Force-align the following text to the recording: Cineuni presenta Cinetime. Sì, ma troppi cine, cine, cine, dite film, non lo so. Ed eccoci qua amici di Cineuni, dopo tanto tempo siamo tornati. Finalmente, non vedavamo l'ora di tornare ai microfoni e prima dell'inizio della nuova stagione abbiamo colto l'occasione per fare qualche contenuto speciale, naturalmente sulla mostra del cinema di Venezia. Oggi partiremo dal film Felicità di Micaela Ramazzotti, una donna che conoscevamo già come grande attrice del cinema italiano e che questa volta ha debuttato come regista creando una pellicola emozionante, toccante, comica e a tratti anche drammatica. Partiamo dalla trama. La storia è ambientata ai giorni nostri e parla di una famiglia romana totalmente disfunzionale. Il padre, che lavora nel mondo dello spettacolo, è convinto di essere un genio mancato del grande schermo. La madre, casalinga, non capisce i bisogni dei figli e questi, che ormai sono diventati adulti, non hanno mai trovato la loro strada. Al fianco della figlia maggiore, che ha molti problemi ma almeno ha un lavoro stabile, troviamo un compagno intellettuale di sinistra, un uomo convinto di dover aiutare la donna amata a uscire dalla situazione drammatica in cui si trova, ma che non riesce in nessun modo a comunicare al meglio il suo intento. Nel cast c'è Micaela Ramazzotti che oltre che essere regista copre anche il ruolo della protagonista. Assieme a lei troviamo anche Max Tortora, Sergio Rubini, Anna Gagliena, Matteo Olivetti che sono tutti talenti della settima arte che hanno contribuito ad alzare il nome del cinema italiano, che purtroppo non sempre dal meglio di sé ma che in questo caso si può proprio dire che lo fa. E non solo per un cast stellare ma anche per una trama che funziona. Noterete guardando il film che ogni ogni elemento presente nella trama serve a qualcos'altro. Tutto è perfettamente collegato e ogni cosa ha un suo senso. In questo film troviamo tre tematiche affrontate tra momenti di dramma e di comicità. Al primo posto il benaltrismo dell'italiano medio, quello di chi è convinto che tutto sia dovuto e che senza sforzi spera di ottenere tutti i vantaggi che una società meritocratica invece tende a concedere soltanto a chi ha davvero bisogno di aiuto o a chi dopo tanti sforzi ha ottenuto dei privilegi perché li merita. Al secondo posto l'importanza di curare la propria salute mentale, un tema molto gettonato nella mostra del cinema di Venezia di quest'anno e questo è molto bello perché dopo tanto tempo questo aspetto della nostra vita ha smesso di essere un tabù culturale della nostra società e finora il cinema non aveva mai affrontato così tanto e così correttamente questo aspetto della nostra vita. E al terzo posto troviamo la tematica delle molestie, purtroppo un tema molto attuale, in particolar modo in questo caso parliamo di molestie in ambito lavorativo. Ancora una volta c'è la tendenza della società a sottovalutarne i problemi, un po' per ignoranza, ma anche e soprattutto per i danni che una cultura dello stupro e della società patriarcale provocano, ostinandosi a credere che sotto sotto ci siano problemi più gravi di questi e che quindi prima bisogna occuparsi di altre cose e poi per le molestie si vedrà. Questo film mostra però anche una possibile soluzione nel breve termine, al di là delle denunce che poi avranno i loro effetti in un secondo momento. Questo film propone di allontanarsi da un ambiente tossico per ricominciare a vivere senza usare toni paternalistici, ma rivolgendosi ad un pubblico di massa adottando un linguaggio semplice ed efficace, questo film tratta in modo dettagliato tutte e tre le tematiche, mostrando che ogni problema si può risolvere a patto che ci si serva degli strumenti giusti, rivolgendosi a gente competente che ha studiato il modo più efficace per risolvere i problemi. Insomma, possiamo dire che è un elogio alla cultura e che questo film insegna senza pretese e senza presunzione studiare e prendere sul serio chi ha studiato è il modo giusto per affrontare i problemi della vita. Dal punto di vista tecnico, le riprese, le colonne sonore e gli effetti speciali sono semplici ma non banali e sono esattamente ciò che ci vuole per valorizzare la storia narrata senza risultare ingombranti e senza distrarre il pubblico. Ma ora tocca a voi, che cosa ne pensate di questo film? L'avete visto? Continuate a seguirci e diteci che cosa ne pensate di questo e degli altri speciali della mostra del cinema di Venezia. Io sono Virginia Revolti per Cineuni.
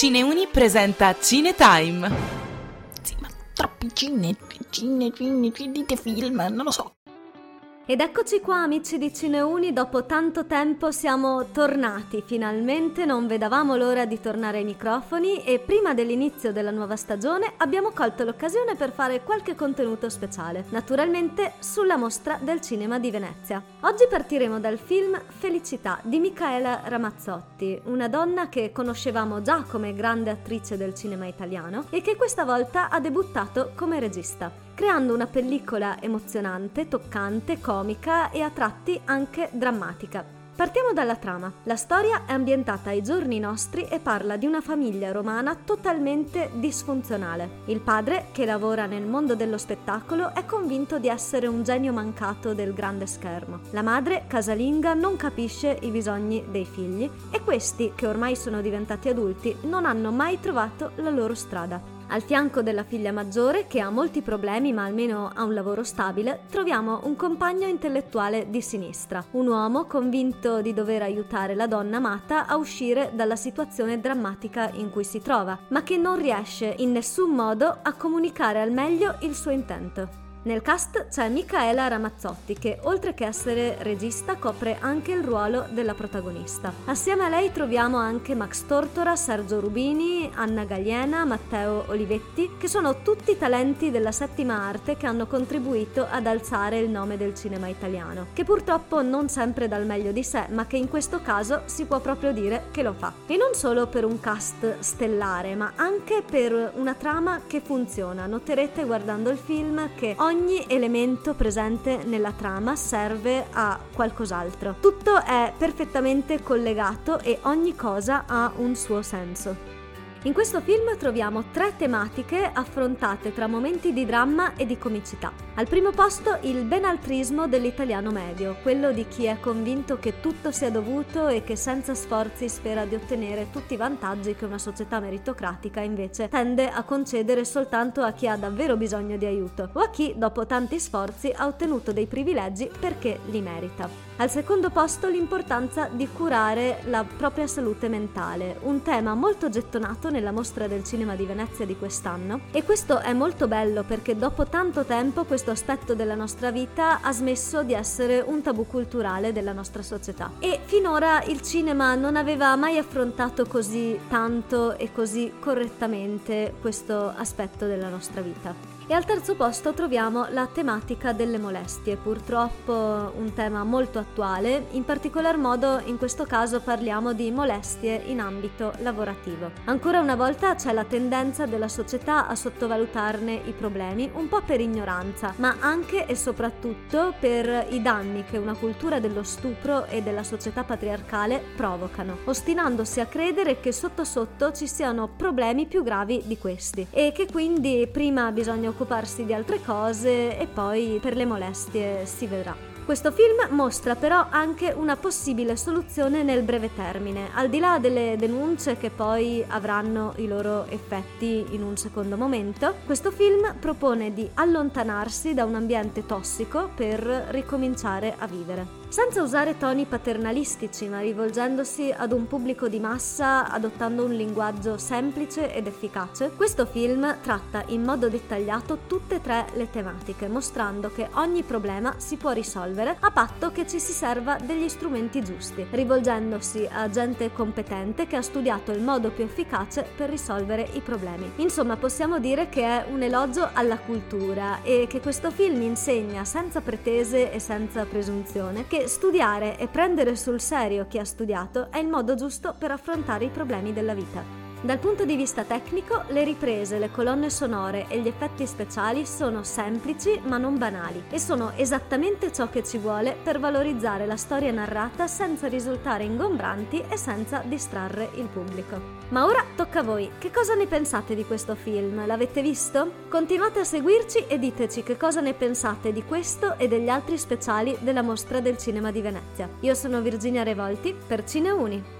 Cineuni 0.00 0.46
presenta 0.46 1.14
Cinetime. 1.20 2.10
Sì, 3.02 3.16
ma 3.20 3.28
troppi 3.52 3.90
cine, 3.92 4.34
cine, 4.70 5.12
cine, 5.12 5.52
dite 5.70 5.96
film, 5.96 6.36
non 6.36 6.64
lo 6.64 6.70
so. 6.70 6.99
Ed 7.90 8.00
eccoci 8.00 8.38
qua 8.38 8.58
amici 8.58 8.98
di 8.98 9.12
Cineuni, 9.12 9.72
dopo 9.72 10.06
tanto 10.06 10.46
tempo 10.46 10.92
siamo 10.92 11.46
tornati. 11.50 12.22
Finalmente, 12.24 13.04
non 13.04 13.26
vedavamo 13.26 13.74
l'ora 13.74 14.04
di 14.04 14.20
tornare 14.20 14.58
ai 14.58 14.64
microfoni 14.64 15.42
e 15.42 15.58
prima 15.58 15.92
dell'inizio 15.92 16.52
della 16.52 16.70
nuova 16.70 16.94
stagione 16.94 17.54
abbiamo 17.56 17.90
colto 17.90 18.22
l'occasione 18.22 18.76
per 18.76 18.92
fare 18.92 19.24
qualche 19.24 19.56
contenuto 19.56 20.08
speciale, 20.08 20.66
naturalmente 20.68 21.54
sulla 21.58 21.96
mostra 21.96 22.38
del 22.40 22.60
cinema 22.60 23.00
di 23.00 23.10
Venezia. 23.10 23.60
Oggi 23.80 24.06
partiremo 24.08 24.60
dal 24.60 24.78
film 24.78 25.20
Felicità 25.26 25.98
di 26.04 26.20
Micaela 26.20 26.82
Ramazzotti, 26.84 27.80
una 27.86 28.06
donna 28.06 28.48
che 28.48 28.70
conoscevamo 28.70 29.42
già 29.42 29.64
come 29.64 29.94
grande 29.94 30.30
attrice 30.30 30.76
del 30.76 30.94
cinema 30.94 31.26
italiano 31.26 31.86
e 31.90 32.02
che 32.02 32.14
questa 32.14 32.44
volta 32.44 32.88
ha 32.88 33.00
debuttato 33.00 33.72
come 33.74 33.98
regista 33.98 34.68
creando 34.80 35.12
una 35.12 35.26
pellicola 35.26 36.00
emozionante, 36.00 36.88
toccante, 36.88 37.60
comica 37.60 38.30
e 38.30 38.40
a 38.40 38.48
tratti 38.48 38.98
anche 39.04 39.50
drammatica. 39.52 40.24
Partiamo 40.56 40.94
dalla 40.94 41.16
trama. 41.16 41.52
La 41.64 41.76
storia 41.76 42.22
è 42.24 42.32
ambientata 42.32 42.88
ai 42.88 43.02
giorni 43.02 43.38
nostri 43.38 43.84
e 43.84 43.98
parla 43.98 44.38
di 44.38 44.46
una 44.46 44.62
famiglia 44.62 45.12
romana 45.12 45.54
totalmente 45.54 46.52
disfunzionale. 46.54 47.58
Il 47.66 47.80
padre, 47.80 48.28
che 48.32 48.46
lavora 48.46 48.86
nel 48.86 49.04
mondo 49.04 49.34
dello 49.34 49.58
spettacolo, 49.58 50.34
è 50.34 50.46
convinto 50.46 50.98
di 50.98 51.08
essere 51.08 51.46
un 51.46 51.62
genio 51.62 51.92
mancato 51.92 52.54
del 52.54 52.72
grande 52.72 53.06
schermo. 53.06 53.60
La 53.72 53.82
madre, 53.82 54.24
casalinga, 54.28 54.94
non 54.94 55.16
capisce 55.16 55.76
i 55.82 55.90
bisogni 55.90 56.42
dei 56.50 56.64
figli 56.64 57.10
e 57.30 57.42
questi, 57.42 57.92
che 57.94 58.06
ormai 58.06 58.34
sono 58.34 58.62
diventati 58.62 59.10
adulti, 59.10 59.54
non 59.64 59.84
hanno 59.84 60.10
mai 60.10 60.40
trovato 60.40 60.92
la 60.94 61.10
loro 61.10 61.34
strada. 61.34 61.99
Al 62.12 62.22
fianco 62.22 62.60
della 62.60 62.82
figlia 62.82 63.12
maggiore, 63.12 63.68
che 63.68 63.78
ha 63.78 63.88
molti 63.88 64.20
problemi 64.20 64.72
ma 64.72 64.82
almeno 64.82 65.30
ha 65.32 65.44
un 65.44 65.54
lavoro 65.54 65.84
stabile, 65.84 66.40
troviamo 66.50 67.02
un 67.04 67.14
compagno 67.14 67.68
intellettuale 67.68 68.50
di 68.50 68.60
sinistra, 68.60 69.24
un 69.32 69.46
uomo 69.46 69.84
convinto 69.84 70.60
di 70.60 70.74
dover 70.74 71.02
aiutare 71.02 71.54
la 71.54 71.68
donna 71.68 71.98
amata 71.98 72.46
a 72.46 72.56
uscire 72.56 73.12
dalla 73.14 73.36
situazione 73.36 74.00
drammatica 74.00 74.70
in 74.72 74.90
cui 74.90 75.04
si 75.04 75.20
trova, 75.20 75.56
ma 75.68 75.84
che 75.84 75.96
non 75.98 76.16
riesce 76.16 76.74
in 76.78 76.90
nessun 76.90 77.30
modo 77.30 77.78
a 77.80 77.92
comunicare 77.92 78.60
al 78.60 78.72
meglio 78.72 79.14
il 79.20 79.36
suo 79.36 79.52
intento. 79.52 80.29
Nel 80.42 80.62
cast 80.62 81.08
c'è 81.08 81.28
Micaela 81.28 81.86
Ramazzotti 81.86 82.54
che 82.54 82.78
oltre 82.84 83.12
che 83.12 83.26
essere 83.26 83.76
regista 83.80 84.36
copre 84.36 84.78
anche 84.80 85.12
il 85.12 85.22
ruolo 85.22 85.66
della 85.68 85.92
protagonista. 85.92 86.72
Assieme 86.86 87.24
a 87.24 87.28
lei 87.28 87.52
troviamo 87.52 87.98
anche 87.98 88.34
Max 88.34 88.64
Tortora, 88.64 89.16
Sergio 89.16 89.60
Rubini, 89.60 90.30
Anna 90.32 90.64
Gagliena, 90.64 91.26
Matteo 91.26 91.84
Olivetti 91.88 92.52
che 92.58 92.68
sono 92.68 93.02
tutti 93.02 93.36
talenti 93.36 93.90
della 93.90 94.12
settima 94.12 94.62
arte 94.62 94.96
che 94.96 95.06
hanno 95.06 95.26
contribuito 95.26 96.06
ad 96.10 96.26
alzare 96.26 96.78
il 96.78 96.88
nome 96.88 97.18
del 97.18 97.34
cinema 97.34 97.68
italiano, 97.68 98.28
che 98.32 98.44
purtroppo 98.44 99.02
non 99.02 99.28
sempre 99.28 99.68
dal 99.68 99.84
meglio 99.84 100.10
di 100.10 100.24
sé 100.24 100.46
ma 100.48 100.66
che 100.66 100.78
in 100.78 100.88
questo 100.88 101.20
caso 101.20 101.64
si 101.66 101.84
può 101.84 102.00
proprio 102.00 102.32
dire 102.32 102.68
che 102.70 102.82
lo 102.82 102.94
fa. 102.94 103.12
E 103.26 103.36
non 103.36 103.52
solo 103.52 103.88
per 103.88 104.06
un 104.06 104.18
cast 104.18 104.78
stellare 104.78 105.54
ma 105.54 105.72
anche 105.76 106.22
per 106.22 106.72
una 106.76 106.94
trama 106.94 107.42
che 107.46 107.60
funziona. 107.60 108.24
Noterete 108.24 108.84
guardando 108.84 109.28
il 109.28 109.36
film 109.36 109.90
che 109.94 110.14
ogni 110.18 110.28
ogni 110.30 110.64
elemento 110.68 111.34
presente 111.34 112.04
nella 112.04 112.30
trama 112.30 112.76
serve 112.76 113.46
a 113.50 113.80
qualcos'altro. 113.92 114.76
Tutto 114.80 115.20
è 115.24 115.52
perfettamente 115.56 116.40
collegato 116.40 117.18
e 117.18 117.40
ogni 117.42 117.74
cosa 117.74 118.24
ha 118.28 118.52
un 118.56 118.76
suo 118.76 119.02
senso. 119.02 119.79
In 120.24 120.34
questo 120.34 120.60
film 120.60 120.98
troviamo 120.98 121.44
tre 121.50 121.72
tematiche 121.78 122.50
affrontate 122.52 123.32
tra 123.32 123.46
momenti 123.46 123.94
di 123.94 124.04
dramma 124.04 124.54
e 124.54 124.66
di 124.66 124.76
comicità. 124.76 125.32
Al 125.54 125.66
primo 125.66 125.92
posto 125.92 126.36
il 126.42 126.64
benaltrismo 126.64 127.48
dell'italiano 127.48 128.10
medio, 128.10 128.58
quello 128.60 128.92
di 128.92 129.08
chi 129.08 129.24
è 129.24 129.40
convinto 129.40 129.98
che 129.98 130.20
tutto 130.20 130.50
sia 130.50 130.70
dovuto 130.70 131.28
e 131.28 131.42
che 131.42 131.56
senza 131.56 131.94
sforzi 131.94 132.50
spera 132.50 132.84
di 132.84 132.96
ottenere 132.96 133.48
tutti 133.50 133.72
i 133.72 133.78
vantaggi 133.78 134.34
che 134.34 134.44
una 134.44 134.58
società 134.58 135.00
meritocratica 135.00 135.80
invece 135.80 136.28
tende 136.28 136.68
a 136.68 136.82
concedere 136.82 137.46
soltanto 137.46 138.02
a 138.02 138.12
chi 138.12 138.28
ha 138.28 138.36
davvero 138.36 138.76
bisogno 138.76 139.16
di 139.16 139.24
aiuto 139.24 139.70
o 139.72 139.80
a 139.80 139.88
chi 139.88 140.12
dopo 140.18 140.44
tanti 140.44 140.78
sforzi 140.78 141.32
ha 141.34 141.46
ottenuto 141.46 141.94
dei 141.94 142.06
privilegi 142.06 142.70
perché 142.78 143.20
li 143.30 143.40
merita. 143.40 144.09
Al 144.20 144.28
secondo 144.28 144.68
posto 144.68 145.08
l'importanza 145.08 145.88
di 145.90 146.06
curare 146.06 146.82
la 146.88 147.04
propria 147.04 147.46
salute 147.46 147.88
mentale, 147.88 148.58
un 148.64 148.82
tema 148.82 149.14
molto 149.14 149.48
gettonato 149.48 150.10
nella 150.10 150.30
mostra 150.30 150.68
del 150.68 150.84
cinema 150.84 151.16
di 151.16 151.24
Venezia 151.24 151.64
di 151.64 151.74
quest'anno 151.74 152.40
e 152.52 152.62
questo 152.62 152.98
è 152.98 153.14
molto 153.14 153.48
bello 153.48 153.82
perché 153.82 154.18
dopo 154.18 154.44
tanto 154.44 154.84
tempo 154.84 155.24
questo 155.24 155.52
aspetto 155.52 155.94
della 155.94 156.16
nostra 156.16 156.50
vita 156.50 157.00
ha 157.00 157.12
smesso 157.12 157.62
di 157.62 157.72
essere 157.72 158.20
un 158.20 158.42
tabù 158.42 158.66
culturale 158.66 159.32
della 159.32 159.54
nostra 159.54 159.82
società 159.82 160.32
e 160.38 160.60
finora 160.66 161.22
il 161.22 161.40
cinema 161.40 161.94
non 161.94 162.14
aveva 162.16 162.54
mai 162.56 162.76
affrontato 162.76 163.46
così 163.46 163.98
tanto 164.10 164.76
e 164.76 164.92
così 164.92 165.32
correttamente 165.40 166.52
questo 166.60 167.10
aspetto 167.16 167.64
della 167.64 167.88
nostra 167.88 168.20
vita. 168.20 168.79
E 168.90 168.92
al 168.92 169.04
terzo 169.04 169.36
posto 169.36 169.72
troviamo 169.72 170.26
la 170.30 170.48
tematica 170.52 171.12
delle 171.12 171.38
molestie, 171.38 171.96
purtroppo 171.96 172.72
un 172.72 173.32
tema 173.36 173.62
molto 173.62 174.00
attuale, 174.00 174.66
in 174.72 174.84
particolar 174.84 175.36
modo 175.36 175.80
in 175.84 175.96
questo 175.96 176.24
caso 176.24 176.60
parliamo 176.60 177.12
di 177.12 177.30
molestie 177.30 178.02
in 178.06 178.18
ambito 178.18 178.72
lavorativo. 178.78 179.52
Ancora 179.66 180.00
una 180.00 180.16
volta 180.16 180.56
c'è 180.56 180.72
la 180.72 180.82
tendenza 180.82 181.46
della 181.46 181.68
società 181.68 182.26
a 182.26 182.34
sottovalutarne 182.34 183.42
i 183.44 183.52
problemi, 183.52 184.10
un 184.12 184.28
po' 184.28 184.42
per 184.44 184.60
ignoranza, 184.60 185.34
ma 185.36 185.58
anche 185.60 186.06
e 186.06 186.16
soprattutto 186.16 187.14
per 187.20 187.68
i 187.70 187.80
danni 187.80 188.24
che 188.24 188.38
una 188.38 188.56
cultura 188.56 188.98
dello 188.98 189.22
stupro 189.22 189.86
e 189.86 190.02
della 190.02 190.24
società 190.24 190.64
patriarcale 190.64 191.40
provocano, 191.54 192.16
ostinandosi 192.24 192.98
a 192.98 193.06
credere 193.06 193.60
che 193.60 193.70
sotto 193.70 194.02
sotto 194.02 194.50
ci 194.50 194.66
siano 194.66 195.08
problemi 195.16 195.66
più 195.66 195.84
gravi 195.84 196.24
di 196.24 196.36
questi 196.36 196.88
e 196.90 197.12
che 197.14 197.26
quindi 197.30 197.88
prima 197.88 198.32
bisogna 198.32 198.78
occuparsi 198.80 199.26
di 199.26 199.34
altre 199.34 199.60
cose 199.60 200.38
e 200.38 200.46
poi 200.46 200.98
per 201.02 201.14
le 201.14 201.26
molestie 201.26 202.06
si 202.06 202.26
vedrà. 202.26 202.56
Questo 202.82 203.12
film 203.12 203.54
mostra 203.54 203.94
però 203.94 204.26
anche 204.30 204.72
una 204.74 204.96
possibile 204.96 205.54
soluzione 205.54 206.22
nel 206.22 206.42
breve 206.42 206.74
termine, 206.74 207.28
al 207.34 207.50
di 207.50 207.58
là 207.60 207.78
delle 207.78 208.16
denunce 208.18 208.78
che 208.78 208.90
poi 208.90 209.44
avranno 209.46 210.14
i 210.16 210.26
loro 210.26 210.64
effetti 210.68 211.44
in 211.50 211.62
un 211.62 211.76
secondo 211.76 212.16
momento. 212.16 212.76
Questo 212.86 213.10
film 213.10 213.54
propone 213.60 214.12
di 214.14 214.28
allontanarsi 214.34 215.34
da 215.34 215.44
un 215.44 215.54
ambiente 215.54 216.06
tossico 216.06 216.70
per 216.74 217.00
ricominciare 217.28 218.14
a 218.18 218.26
vivere 218.26 218.79
senza 218.90 219.22
usare 219.22 219.56
toni 219.56 219.84
paternalistici, 219.84 220.88
ma 220.88 220.98
rivolgendosi 220.98 221.94
ad 221.96 222.10
un 222.10 222.26
pubblico 222.26 222.66
di 222.66 222.80
massa 222.80 223.48
adottando 223.48 224.04
un 224.04 224.12
linguaggio 224.12 224.78
semplice 224.78 225.54
ed 225.54 225.68
efficace, 225.68 226.32
questo 226.34 226.66
film 226.66 227.18
tratta 227.22 227.62
in 227.68 227.84
modo 227.84 228.08
dettagliato 228.08 228.80
tutte 228.88 229.14
e 229.14 229.20
tre 229.20 229.46
le 229.54 229.70
tematiche, 229.70 230.26
mostrando 230.26 230.90
che 230.90 231.08
ogni 231.12 231.44
problema 231.44 231.94
si 231.98 232.16
può 232.16 232.32
risolvere 232.32 232.96
a 232.98 233.12
patto 233.12 233.52
che 233.52 233.64
ci 233.64 233.78
si 233.78 233.92
serva 233.92 234.36
degli 234.42 234.68
strumenti 234.68 235.22
giusti, 235.22 235.64
rivolgendosi 235.70 236.68
a 236.68 236.90
gente 236.90 237.32
competente 237.32 238.08
che 238.08 238.16
ha 238.16 238.22
studiato 238.22 238.72
il 238.72 238.82
modo 238.82 239.10
più 239.10 239.22
efficace 239.22 239.86
per 239.96 240.10
risolvere 240.10 240.68
i 240.72 240.80
problemi. 240.80 241.30
Insomma, 241.36 241.76
possiamo 241.76 242.18
dire 242.18 242.48
che 242.48 242.64
è 242.64 242.84
un 242.90 243.02
elogio 243.02 243.50
alla 243.52 243.78
cultura 243.78 244.62
e 244.64 244.86
che 244.88 245.00
questo 245.00 245.30
film 245.30 245.62
insegna 245.62 246.24
senza 246.24 246.60
pretese 246.60 247.30
e 247.30 247.38
senza 247.38 247.84
presunzione 247.84 248.66
studiare 248.86 249.58
e 249.58 249.68
prendere 249.68 250.16
sul 250.16 250.40
serio 250.40 250.86
chi 250.86 250.98
ha 250.98 251.04
studiato 251.04 251.70
è 251.70 251.78
il 251.78 251.88
modo 251.88 252.14
giusto 252.14 252.54
per 252.58 252.70
affrontare 252.70 253.24
i 253.24 253.30
problemi 253.30 253.72
della 253.72 253.94
vita. 253.94 254.39
Dal 254.62 254.78
punto 254.78 255.06
di 255.06 255.16
vista 255.16 255.44
tecnico, 255.44 256.02
le 256.08 256.22
riprese, 256.22 256.78
le 256.78 256.90
colonne 256.90 257.30
sonore 257.30 257.86
e 257.88 257.98
gli 257.98 258.08
effetti 258.08 258.46
speciali 258.46 259.06
sono 259.06 259.42
semplici 259.42 260.20
ma 260.22 260.36
non 260.36 260.58
banali 260.58 261.04
e 261.08 261.18
sono 261.18 261.52
esattamente 261.56 262.30
ciò 262.30 262.50
che 262.50 262.62
ci 262.62 262.76
vuole 262.76 263.16
per 263.22 263.40
valorizzare 263.40 264.04
la 264.04 264.18
storia 264.18 264.52
narrata 264.52 265.06
senza 265.06 265.48
risultare 265.48 266.04
ingombranti 266.04 266.84
e 266.90 266.98
senza 266.98 267.42
distrarre 267.46 268.10
il 268.16 268.26
pubblico. 268.26 268.98
Ma 269.08 269.24
ora 269.24 269.42
tocca 269.56 269.78
a 269.78 269.82
voi, 269.82 270.10
che 270.18 270.30
cosa 270.30 270.54
ne 270.54 270.66
pensate 270.66 271.14
di 271.14 271.24
questo 271.24 271.54
film? 271.54 272.04
L'avete 272.04 272.42
visto? 272.42 273.06
Continuate 273.08 273.60
a 273.60 273.64
seguirci 273.64 274.26
e 274.26 274.38
diteci 274.38 274.82
che 274.82 274.98
cosa 274.98 275.22
ne 275.22 275.32
pensate 275.32 275.90
di 275.90 276.04
questo 276.04 276.58
e 276.58 276.68
degli 276.68 276.90
altri 276.90 277.16
speciali 277.16 277.78
della 277.80 278.02
mostra 278.02 278.40
del 278.40 278.58
cinema 278.58 278.90
di 278.90 279.00
Venezia. 279.00 279.48
Io 279.60 279.72
sono 279.72 280.02
Virginia 280.02 280.42
Revolti 280.42 280.94
per 280.94 281.24
Cineuni. 281.24 281.99